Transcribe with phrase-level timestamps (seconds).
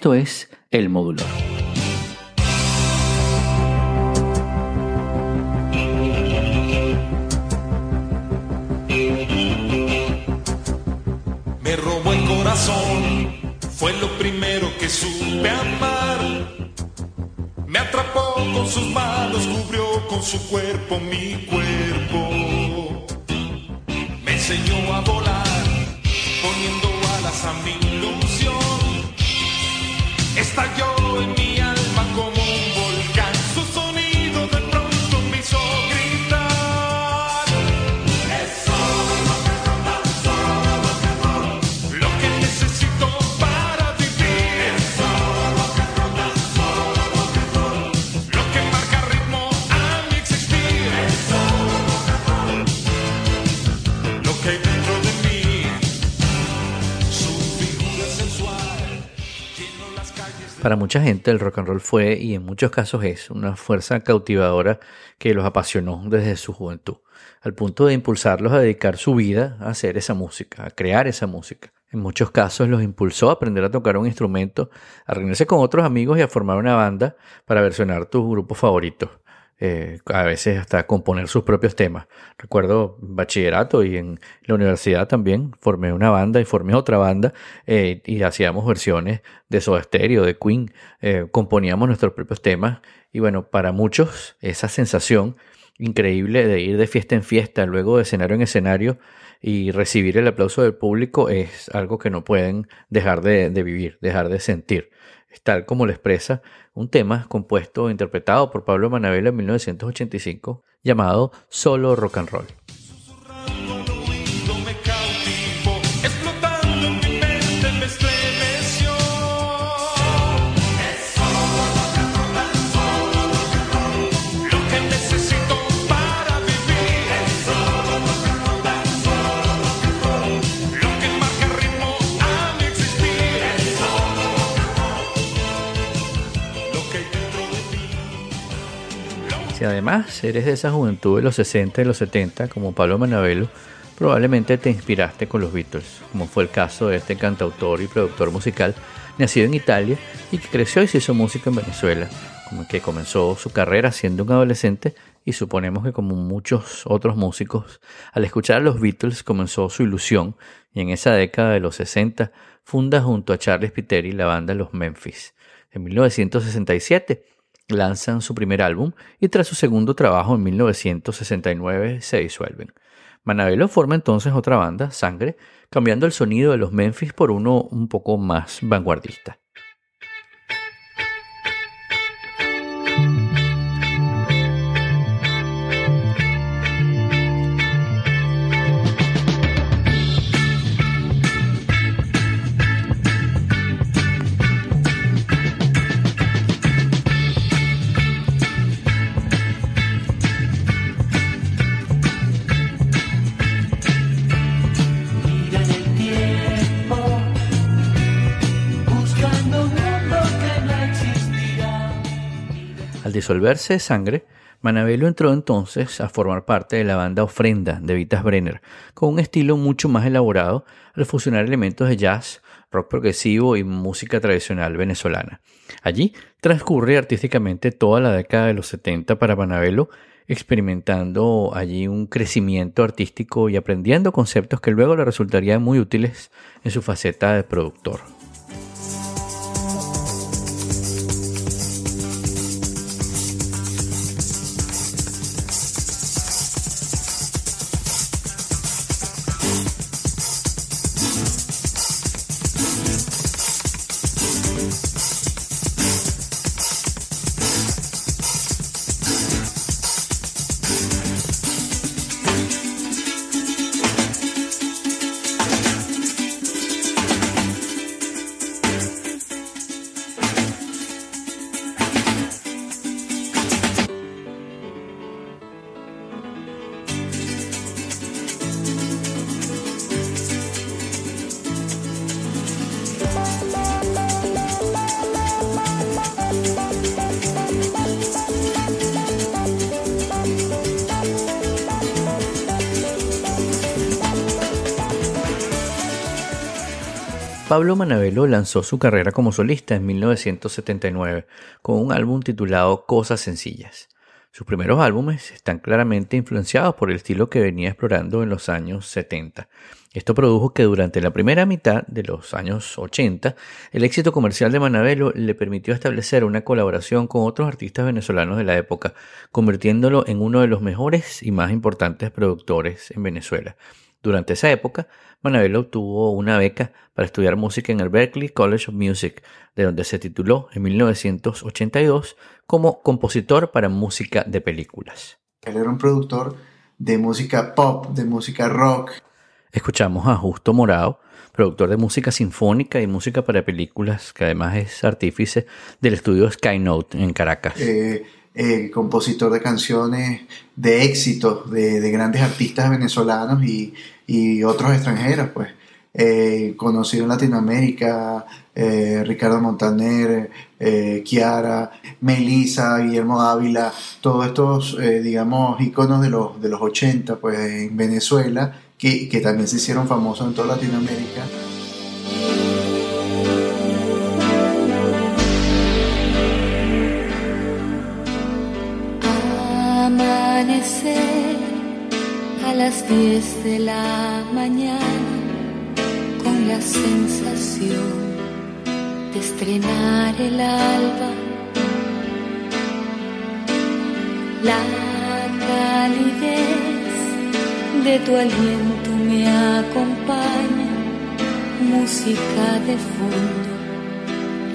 [0.00, 1.22] Esto es El Módulo.
[11.60, 16.18] Me robó el corazón, fue lo primero que supe amar.
[17.66, 23.06] Me atrapó con sus manos, cubrió con su cuerpo mi cuerpo.
[24.24, 25.66] Me enseñó a volar,
[26.40, 26.88] poniendo
[27.18, 28.19] alas a mi ilusión.
[30.50, 31.49] Estalló en mi
[60.62, 64.00] Para mucha gente el rock and roll fue y en muchos casos es una fuerza
[64.00, 64.78] cautivadora
[65.18, 66.98] que los apasionó desde su juventud,
[67.40, 71.26] al punto de impulsarlos a dedicar su vida a hacer esa música, a crear esa
[71.26, 71.72] música.
[71.90, 74.68] En muchos casos los impulsó a aprender a tocar un instrumento,
[75.06, 79.10] a reunirse con otros amigos y a formar una banda para versionar tus grupos favoritos.
[79.62, 82.06] Eh, a veces hasta componer sus propios temas.
[82.38, 87.34] Recuerdo bachillerato y en la universidad también formé una banda y formé otra banda
[87.66, 90.72] eh, y hacíamos versiones de Soda Stereo, de Queen,
[91.02, 92.80] eh, componíamos nuestros propios temas
[93.12, 95.36] y bueno, para muchos esa sensación
[95.78, 98.98] increíble de ir de fiesta en fiesta, luego de escenario en escenario
[99.42, 103.98] y recibir el aplauso del público es algo que no pueden dejar de, de vivir,
[104.00, 104.90] dejar de sentir.
[105.30, 106.42] Es tal como lo expresa
[106.74, 112.46] un tema compuesto e interpretado por Pablo Manabela en 1985 llamado Solo Rock and Roll.
[139.60, 143.46] Si además eres de esa juventud de los 60 y los 70 como Pablo Manabelo,
[143.98, 148.30] probablemente te inspiraste con los Beatles, como fue el caso de este cantautor y productor
[148.30, 148.74] musical
[149.18, 149.98] nacido en Italia
[150.32, 152.08] y que creció y se hizo música en Venezuela,
[152.48, 154.94] como que comenzó su carrera siendo un adolescente
[155.26, 157.82] y suponemos que como muchos otros músicos,
[158.12, 160.36] al escuchar a los Beatles comenzó su ilusión
[160.72, 162.32] y en esa década de los 60
[162.64, 165.34] funda junto a Charles Piteri la banda Los Memphis.
[165.70, 167.39] En 1967
[167.70, 172.72] lanzan su primer álbum y tras su segundo trabajo en 1969 se disuelven.
[173.24, 175.36] Manabelo forma entonces otra banda, Sangre,
[175.68, 179.39] cambiando el sonido de los Memphis por uno un poco más vanguardista.
[213.20, 214.24] Disolverse Sangre,
[214.62, 218.62] Manabelo entró entonces a formar parte de la banda Ofrenda de Vitas Brenner,
[218.94, 220.64] con un estilo mucho más elaborado
[220.94, 222.40] al fusionar elementos de jazz,
[222.72, 225.42] rock progresivo y música tradicional venezolana.
[225.82, 229.90] Allí transcurre artísticamente toda la década de los 70 para Manabelo,
[230.26, 236.30] experimentando allí un crecimiento artístico y aprendiendo conceptos que luego le resultarían muy útiles
[236.64, 238.00] en su faceta de productor.
[297.60, 301.26] Pablo Manabelo lanzó su carrera como solista en 1979
[301.60, 303.90] con un álbum titulado Cosas Sencillas.
[304.30, 308.86] Sus primeros álbumes están claramente influenciados por el estilo que venía explorando en los años
[308.86, 309.50] 70.
[309.92, 313.36] Esto produjo que durante la primera mitad de los años 80,
[313.72, 318.44] el éxito comercial de Manabelo le permitió establecer una colaboración con otros artistas venezolanos de
[318.44, 318.94] la época,
[319.32, 323.56] convirtiéndolo en uno de los mejores y más importantes productores en Venezuela.
[324.02, 324.88] Durante esa época,
[325.22, 329.22] Manabelo obtuvo una beca para estudiar música en el Berklee College of Music,
[329.54, 335.18] de donde se tituló en 1982 como compositor para música de películas.
[335.42, 336.36] Él era un productor
[336.78, 338.92] de música pop, de música rock.
[339.52, 341.00] Escuchamos a Justo Morado,
[341.32, 345.46] productor de música sinfónica y música para películas, que además es artífice
[345.80, 347.60] del estudio Skynote en Caracas.
[347.60, 348.04] Eh,
[348.34, 350.22] eh, compositor de canciones
[350.56, 353.74] de éxito de, de grandes artistas venezolanos y,
[354.06, 355.48] y otros extranjeros, pues.
[355.92, 358.24] Eh, conocido en Latinoamérica,
[358.54, 366.40] eh, Ricardo Montaner, eh, Kiara, Melissa, Guillermo Ávila, todos estos, eh, digamos, íconos de los,
[366.40, 371.24] de los 80, pues en Venezuela, que, que también se hicieron famosos en toda Latinoamérica.
[380.40, 381.36] Amanecer
[382.46, 385.18] a las 10 de la mañana
[386.24, 387.92] con la sensación
[389.12, 391.10] de estrenar el alba.
[394.42, 394.62] La
[395.46, 396.96] calidez
[397.84, 399.28] de tu aliento me
[399.58, 400.72] acompaña,
[401.70, 403.52] música de fondo,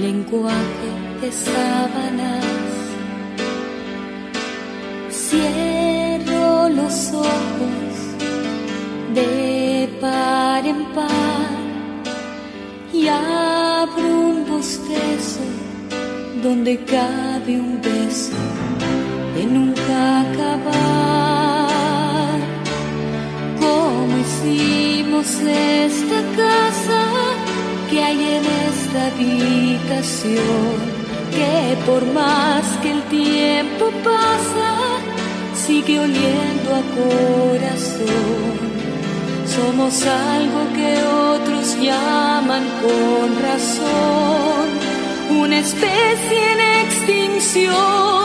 [0.01, 0.89] lenguaje
[1.21, 2.55] de sábanas.
[6.69, 7.95] Los ojos
[9.13, 11.56] de par en par
[12.91, 15.41] y abro un bostezo
[16.41, 18.35] donde cabe un beso
[19.35, 21.69] de nunca acabar.
[23.59, 27.01] Como hicimos esta casa
[27.89, 30.77] que hay en esta habitación,
[31.31, 34.84] que por más que el tiempo pasa,
[35.65, 38.06] sigue oliendo a corazón.
[39.47, 40.91] Somos algo que
[41.33, 44.67] otros llaman con razón,
[45.41, 48.25] una especie en extinción.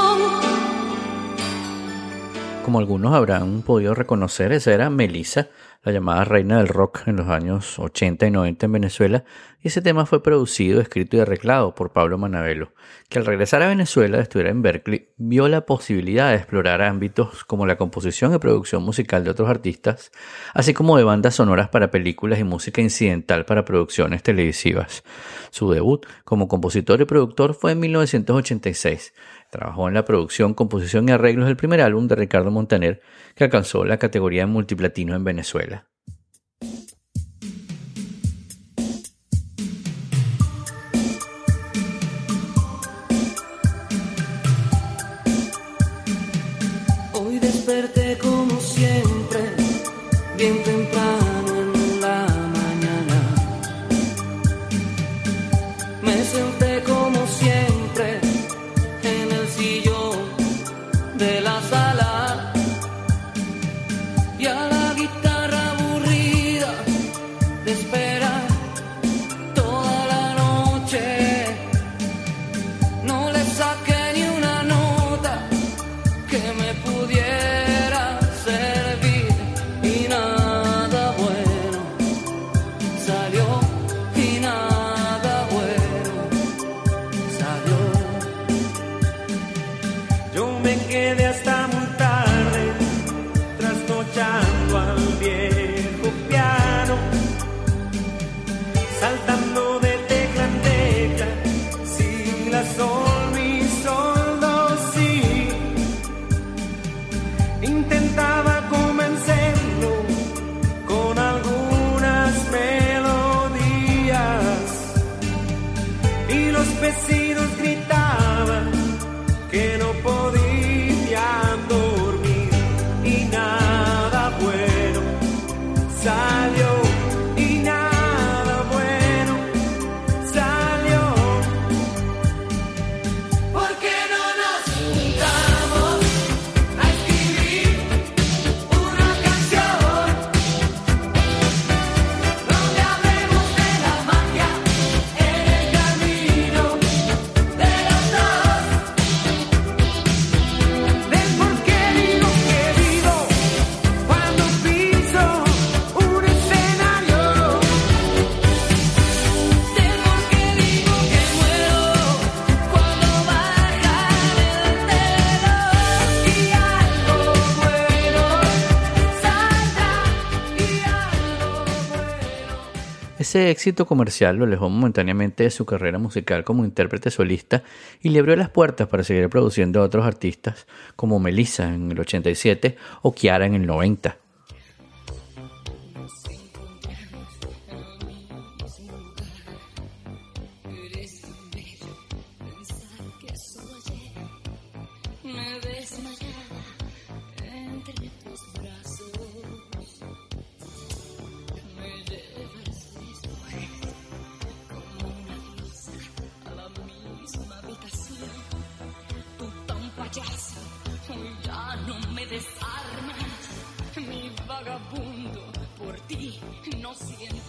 [2.70, 5.48] Como algunos habrán podido reconocer, esa era Melissa,
[5.82, 9.24] la llamada reina del rock en los años 80 y 90 en Venezuela,
[9.60, 12.72] y ese tema fue producido, escrito y arreglado por Pablo Manabelo,
[13.08, 17.44] que al regresar a Venezuela de estudiar en Berkeley, vio la posibilidad de explorar ámbitos
[17.44, 20.12] como la composición y producción musical de otros artistas,
[20.54, 25.02] así como de bandas sonoras para películas y música incidental para producciones televisivas.
[25.50, 29.12] Su debut como compositor y productor fue en 1986,
[29.50, 33.00] Trabajó en la producción, composición y arreglos del primer álbum de Ricardo Montaner,
[33.34, 35.88] que alcanzó la categoría de multiplatino en Venezuela.
[47.12, 49.40] Hoy desperté como siempre,
[50.38, 51.29] bien temprano
[173.30, 177.62] Ese éxito comercial lo alejó momentáneamente de su carrera musical como intérprete solista
[178.02, 182.00] y le abrió las puertas para seguir produciendo a otros artistas como Melissa en el
[182.00, 184.16] 87 o Kiara en el 90.
[216.90, 217.39] No siento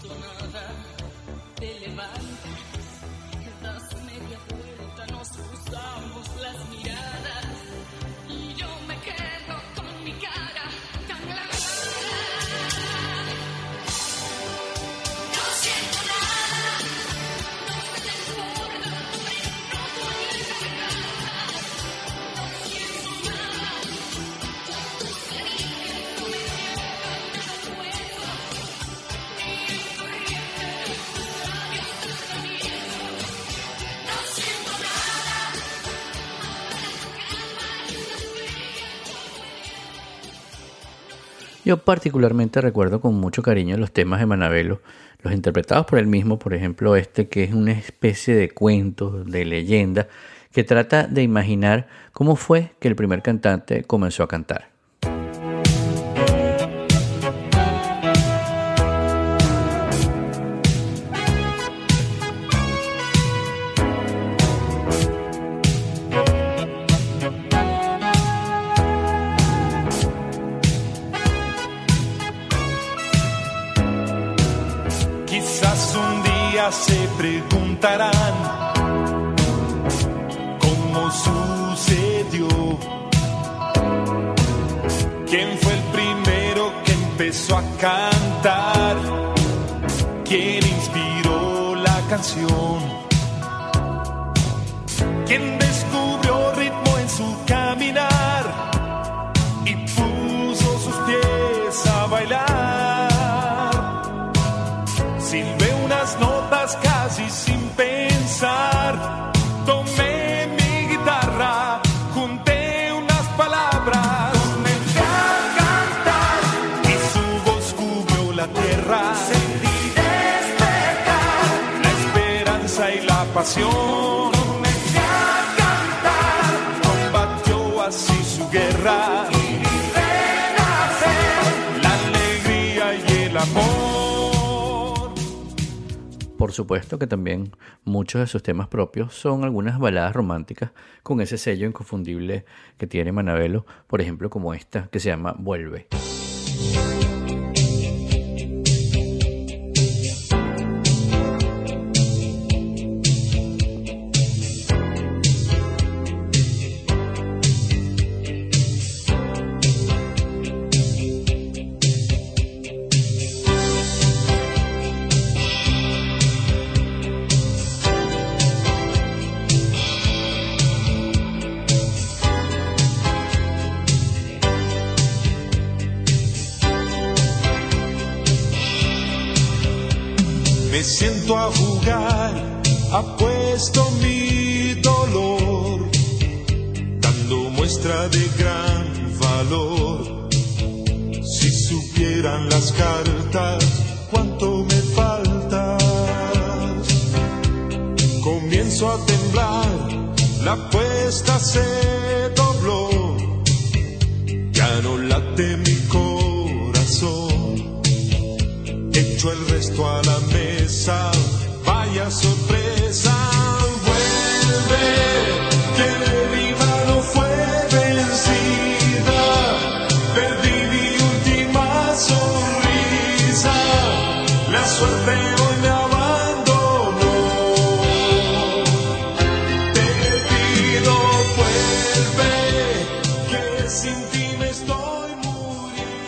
[41.72, 44.82] Yo particularmente recuerdo con mucho cariño los temas de Manabelo,
[45.24, 49.46] los interpretados por él mismo, por ejemplo este que es una especie de cuento, de
[49.46, 50.10] leyenda,
[50.52, 54.71] que trata de imaginar cómo fue que el primer cantante comenzó a cantar.
[87.22, 88.98] Empezó a cantar?
[90.26, 92.80] ¿Quién inspiró la canción?
[95.28, 95.44] ¿Quién
[136.42, 137.52] Por supuesto que también
[137.84, 140.72] muchos de sus temas propios son algunas baladas románticas
[141.04, 142.46] con ese sello inconfundible
[142.80, 145.88] que tiene Manabelo, por ejemplo como esta que se llama Vuelve.
[187.80, 190.30] De gran valor.
[191.24, 193.64] Si supieran las cartas,
[194.12, 195.82] cuánto me faltas.
[198.22, 199.68] Comienzo a temblar,
[200.44, 201.64] la apuesta se
[202.36, 202.90] dobló,
[204.52, 207.32] ya no late mi corazón
[208.94, 211.12] echo el resto a la mesa.
[211.66, 212.81] Vaya sorpresa,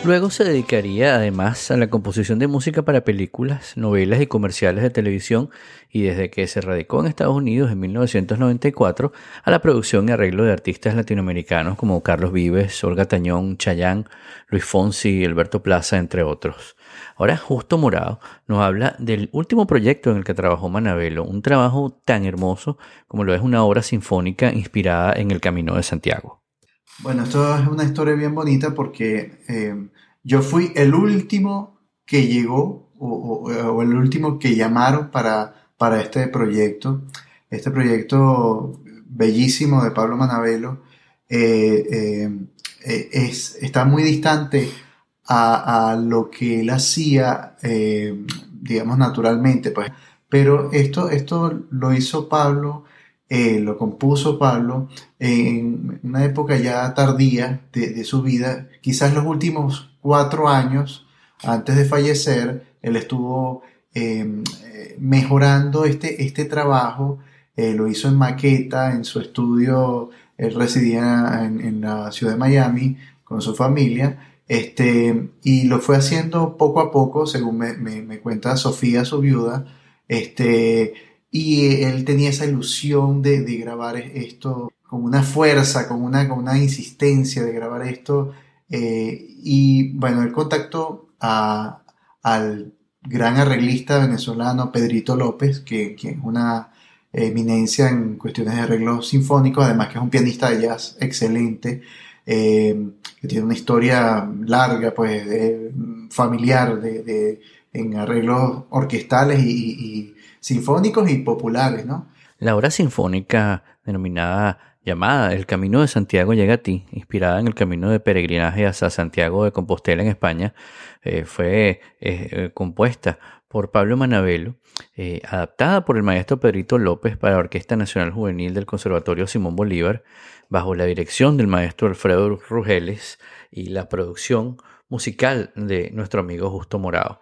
[0.06, 4.90] Luego se dedicaría además a la composición de música para películas, novelas y comerciales de
[4.90, 5.50] televisión
[5.90, 9.14] y desde que se radicó en Estados Unidos en 1994
[9.46, 14.10] a la producción y arreglo de artistas latinoamericanos como Carlos Vives, Olga Tañón, Chayán,
[14.50, 16.76] Luis Fonsi, Alberto Plaza, entre otros.
[17.16, 21.98] Ahora Justo Morado nos habla del último proyecto en el que trabajó Manabelo, un trabajo
[22.04, 26.43] tan hermoso como lo es una obra sinfónica inspirada en el Camino de Santiago.
[27.00, 29.88] Bueno, esto es una historia bien bonita porque eh,
[30.24, 33.10] yo fui el último que llegó o,
[33.50, 37.02] o- el último que llamaron para, para este proyecto.
[37.50, 40.82] Este proyecto bellísimo de Pablo Manabelo
[41.30, 42.32] eh, eh,
[42.86, 44.70] eh, es, está muy distante
[45.26, 49.92] a, a lo que él hacía, eh, digamos, naturalmente, pues.
[50.30, 52.86] Pero esto, esto lo hizo Pablo,
[53.38, 54.75] eh, lo compuso Pablo
[55.20, 61.06] en una época ya tardía de, su vida, quizás los últimos cuatro años
[61.44, 62.46] antes de fallecer,
[62.82, 63.63] él estuvo
[63.96, 67.20] eh, eh, mejorando este, este trabajo,
[67.56, 72.40] eh, lo hizo en maqueta, en su estudio, él residía en, en la ciudad de
[72.40, 74.08] Miami con su familia,
[74.48, 79.20] este, y lo fue haciendo poco a poco, según me, me- me cuenta Sofía, su
[79.22, 79.66] viuda,
[80.08, 80.94] este,
[81.34, 86.40] y él tenía esa ilusión de, de grabar esto con una fuerza, con una, con
[86.40, 88.34] una insistencia de grabar esto.
[88.70, 91.84] eh, y bueno, él contactó a-
[92.24, 96.72] al gran arreglista venezolano Pedrito López, que, que es una
[97.12, 101.82] eminencia en cuestiones de arreglos sinfónicos, además que es un pianista de jazz excelente,
[102.25, 102.90] eh,
[103.22, 105.72] que tiene una historia larga, pues, de-
[106.10, 107.42] familiar de, de-
[107.74, 110.13] en arreglos orquestales y, y-
[110.44, 112.08] sinfónicos y populares, ¿no?
[112.38, 117.56] La obra sinfónica denominada llamada El Camino de Santiago llega a ti, inspirada en el
[117.56, 120.54] camino de peregrinaje hacia Santiago de Compostela en España,
[121.02, 124.56] eh, fue eh, eh, compuesta por Pablo Manabelo,
[125.30, 130.04] adaptada por el maestro Pedrito López para la Orquesta Nacional Juvenil del Conservatorio Simón Bolívar,
[130.50, 133.20] bajo la dirección del maestro Alfredo Rugeles
[133.52, 134.58] y la producción
[134.89, 137.20] musical de nuestro amigo Justo Morado.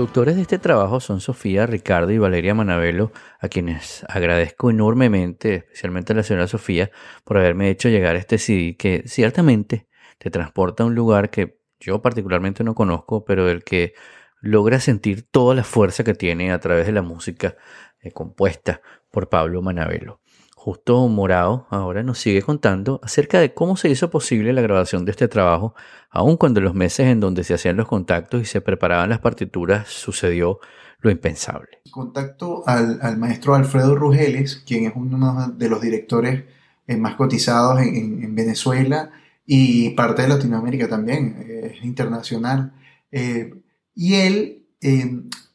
[0.00, 6.14] Productores de este trabajo son Sofía, Ricardo y Valeria Manabelo, a quienes agradezco enormemente, especialmente
[6.14, 6.90] a la señora Sofía,
[7.22, 12.00] por haberme hecho llegar este CD que ciertamente te transporta a un lugar que yo
[12.00, 13.92] particularmente no conozco, pero del que
[14.40, 17.58] logra sentir toda la fuerza que tiene a través de la música
[18.00, 20.22] eh, compuesta por Pablo Manavelo.
[20.62, 25.12] Justo Morao ahora nos sigue contando acerca de cómo se hizo posible la grabación de
[25.12, 25.74] este trabajo,
[26.10, 29.20] aun cuando en los meses en donde se hacían los contactos y se preparaban las
[29.20, 30.60] partituras sucedió
[31.00, 31.78] lo impensable.
[31.90, 36.44] Contacto al, al maestro Alfredo Rugeles, quien es uno de los directores
[36.86, 39.12] eh, más cotizados en, en- en Venezuela
[39.46, 42.74] y parte de Latinoamérica también, eh, es internacional.
[43.10, 43.54] Eh,
[43.94, 44.66] y él,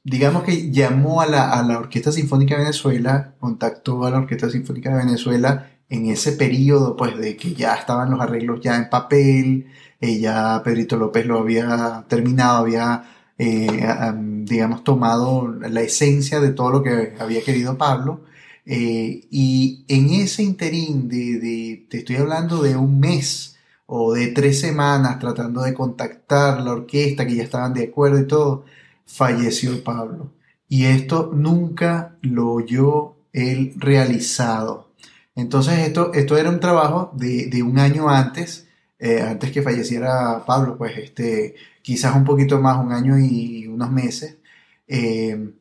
[0.05, 4.49] digamos que llamó a la, a la Orquesta Sinfónica de Venezuela, contactó a la Orquesta
[4.49, 8.89] Sinfónica de Venezuela en ese periodo, pues, de que ya estaban los arreglos ya en
[8.89, 9.67] papel,
[10.01, 13.03] eh, ya Pedrito López lo había terminado, había,
[13.37, 18.23] eh, am, digamos, tomado la esencia de todo lo que había querido Pablo.
[18.65, 24.27] Eh, y en ese interín de, de- te estoy hablando de un mes o de
[24.27, 28.65] tres semanas tratando de contactar la orquesta, que ya estaban de acuerdo y todo,
[29.05, 30.31] falleció Pablo.
[30.67, 34.89] Y esto nunca lo oyó él realizado.
[35.35, 38.67] Entonces esto, esto era un trabajo de, de un año antes,
[38.99, 43.91] eh, antes que falleciera Pablo, pues este, quizás un poquito más, un año y unos
[43.91, 44.37] meses.
[44.87, 45.51] Eh,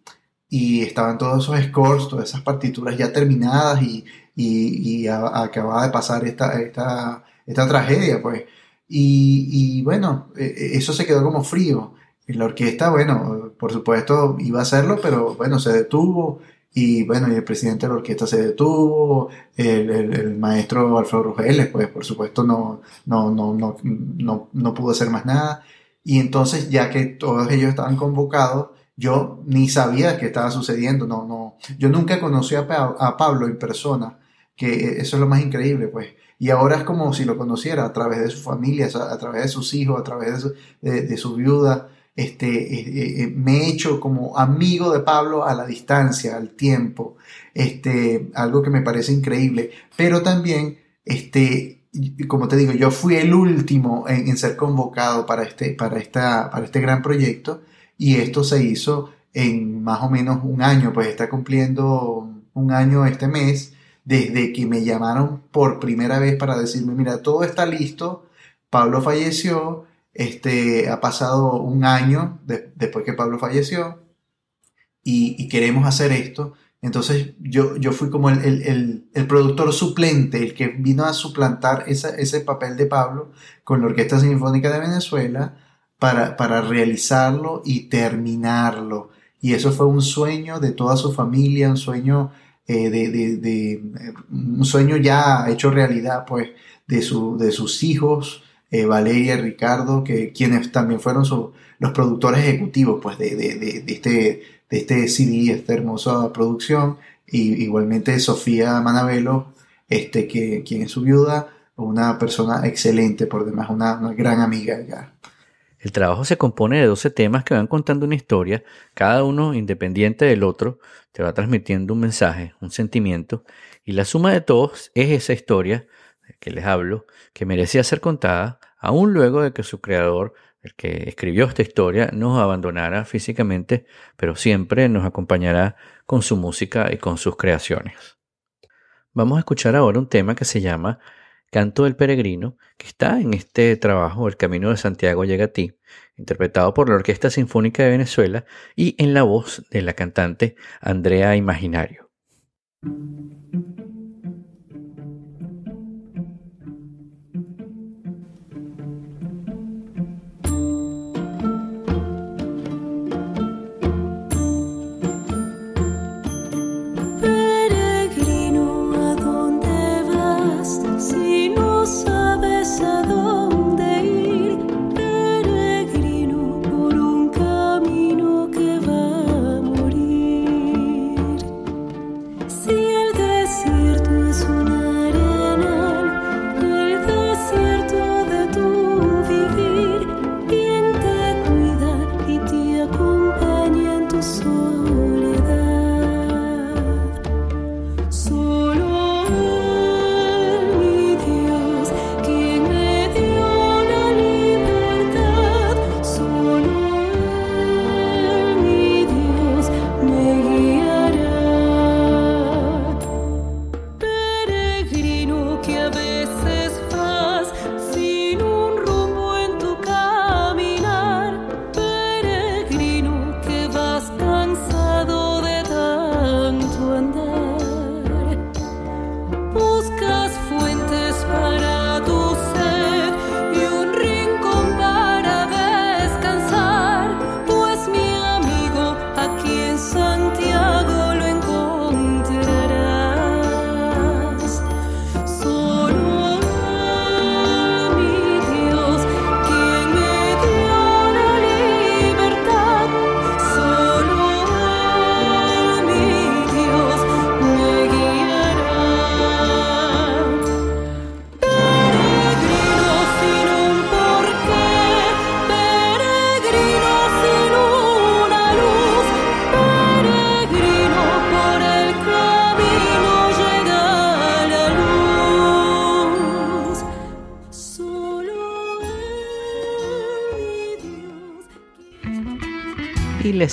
[0.48, 4.04] y estaban todos esos scores, todas esas partituras ya terminadas y,
[4.37, 8.44] y, acababa de pasar esta, esta, esta tragedia, pues.
[8.88, 11.94] Y, y bueno, eh, eh, eso se quedó como frío.
[12.27, 16.41] Y la orquesta, bueno, por supuesto iba a hacerlo, pero bueno, se detuvo.
[16.73, 21.23] Y bueno, y el presidente de la orquesta se detuvo, el, el- el maestro Alfredo
[21.25, 25.63] Rugeles, pues por supuesto no, no, no, no, no, no pudo hacer más nada.
[26.03, 31.25] Y entonces, ya que todos ellos estaban convocados, yo ni sabía qué estaba sucediendo, no,
[31.27, 34.19] no, yo nunca conocí a, Pa- a Pablo en persona,
[34.57, 36.09] que eso es lo más increíble, pues.
[36.39, 39.43] Y ahora es como si lo conociera a través de su familia, a, a través
[39.43, 41.89] de sus hijos, a través de su, de, de su viuda.
[42.16, 47.16] Este, eh, eh, me he hecho como amigo de Pablo a la distancia, al tiempo.
[47.55, 49.70] Este, algo que me parece increíble.
[49.96, 51.83] Pero también, este,
[52.29, 56.50] como te digo, yo fui el último en, en ser convocado para este, para esta,
[56.50, 57.62] para este gran proyecto.
[57.98, 63.05] Y esto se hizo en más o menos un año, pues está cumpliendo un año
[63.05, 63.74] este mes
[64.05, 68.27] desde que me llamaron por primera vez para decirme, mira, todo está listo,
[68.70, 74.03] Pablo falleció, este, ha pasado un año de- después que Pablo falleció
[75.03, 76.55] y, queremos hacer esto.
[76.83, 81.85] Entonces yo, yo fui como el, el- el- productor suplente, el que vino a suplantar
[81.87, 83.33] esa- ese papel de Pablo
[83.64, 85.57] con la Orquesta Sinfónica de Venezuela
[85.98, 89.11] para, para realizarlo y terminarlo.
[89.40, 92.33] Y eso fue un sueño de toda su familia, un sueño
[92.66, 96.48] eh, de, de- de- eh, un sueño ya hecho realidad, pues,
[96.87, 98.42] de, su, de sus hijos,
[98.75, 103.81] eh, Valeria Ricardo, que quienes también fueron su- los productores ejecutivos, pues, de, de- de-
[103.87, 104.11] de este,
[104.71, 109.35] de este CD, esta hermosa producción, y igualmente Sofía Manavelo,
[109.89, 114.75] este, que, quien es su viuda, una persona excelente, por demás, una, una gran amiga
[114.89, 115.13] ya.
[115.79, 118.63] El trabajo se compone de 12 temas que van contando una historia,
[118.95, 120.79] cada uno independiente del otro,
[121.13, 123.45] te va transmitiendo un mensaje, un sentimiento,
[123.85, 125.87] y la suma de todos es esa historia
[126.44, 131.09] que les hablo, que merecía ser contada, aún luego de que su creador, el que
[131.09, 133.87] escribió esta historia, nos abandonara físicamente,
[134.18, 138.18] pero siempre nos acompañará con su música y con sus creaciones.
[139.14, 140.98] Vamos a escuchar ahora un tema que se llama
[141.50, 145.72] Canto del Peregrino, que está en este trabajo El Camino de Santiago llega a ti,
[146.18, 148.44] interpretado por la Orquesta Sinfónica de Venezuela
[148.76, 152.11] y en la voz de la cantante Andrea Imaginario.
[172.77, 173.43] Sabes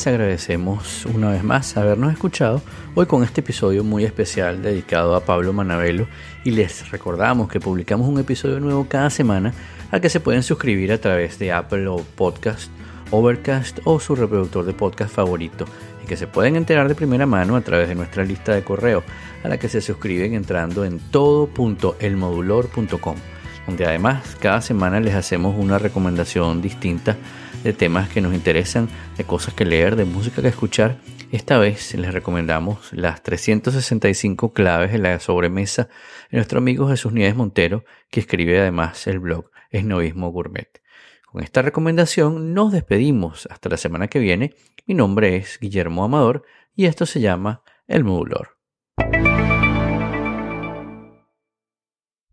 [0.02, 2.64] les agradecemos una vez más habernos escuchado
[2.96, 6.08] hoy con este episodio muy especial dedicado a Pablo Manavelo
[6.44, 9.54] y les recordamos que publicamos un episodio nuevo cada semana
[9.92, 12.72] al que se pueden suscribir a través de Apple o Podcast,
[13.12, 15.66] Overcast o su reproductor de podcast favorito.
[16.04, 19.04] Y que se pueden enterar de primera mano a través de nuestra lista de correo
[19.44, 23.18] a la que se suscriben entrando en todo.elmodulor.com
[23.68, 27.16] donde además cada semana les hacemos una recomendación distinta
[27.64, 30.98] de temas que nos interesan, de cosas que leer, de música que escuchar.
[31.32, 35.88] Esta vez les recomendamos las 365 claves de la sobremesa
[36.30, 40.82] de nuestro amigo Jesús Nieves Montero, que escribe además el blog Esnovismo Gourmet.
[41.26, 44.54] Con esta recomendación nos despedimos hasta la semana que viene.
[44.86, 46.44] Mi nombre es Guillermo Amador
[46.76, 48.61] y esto se llama El Modulor.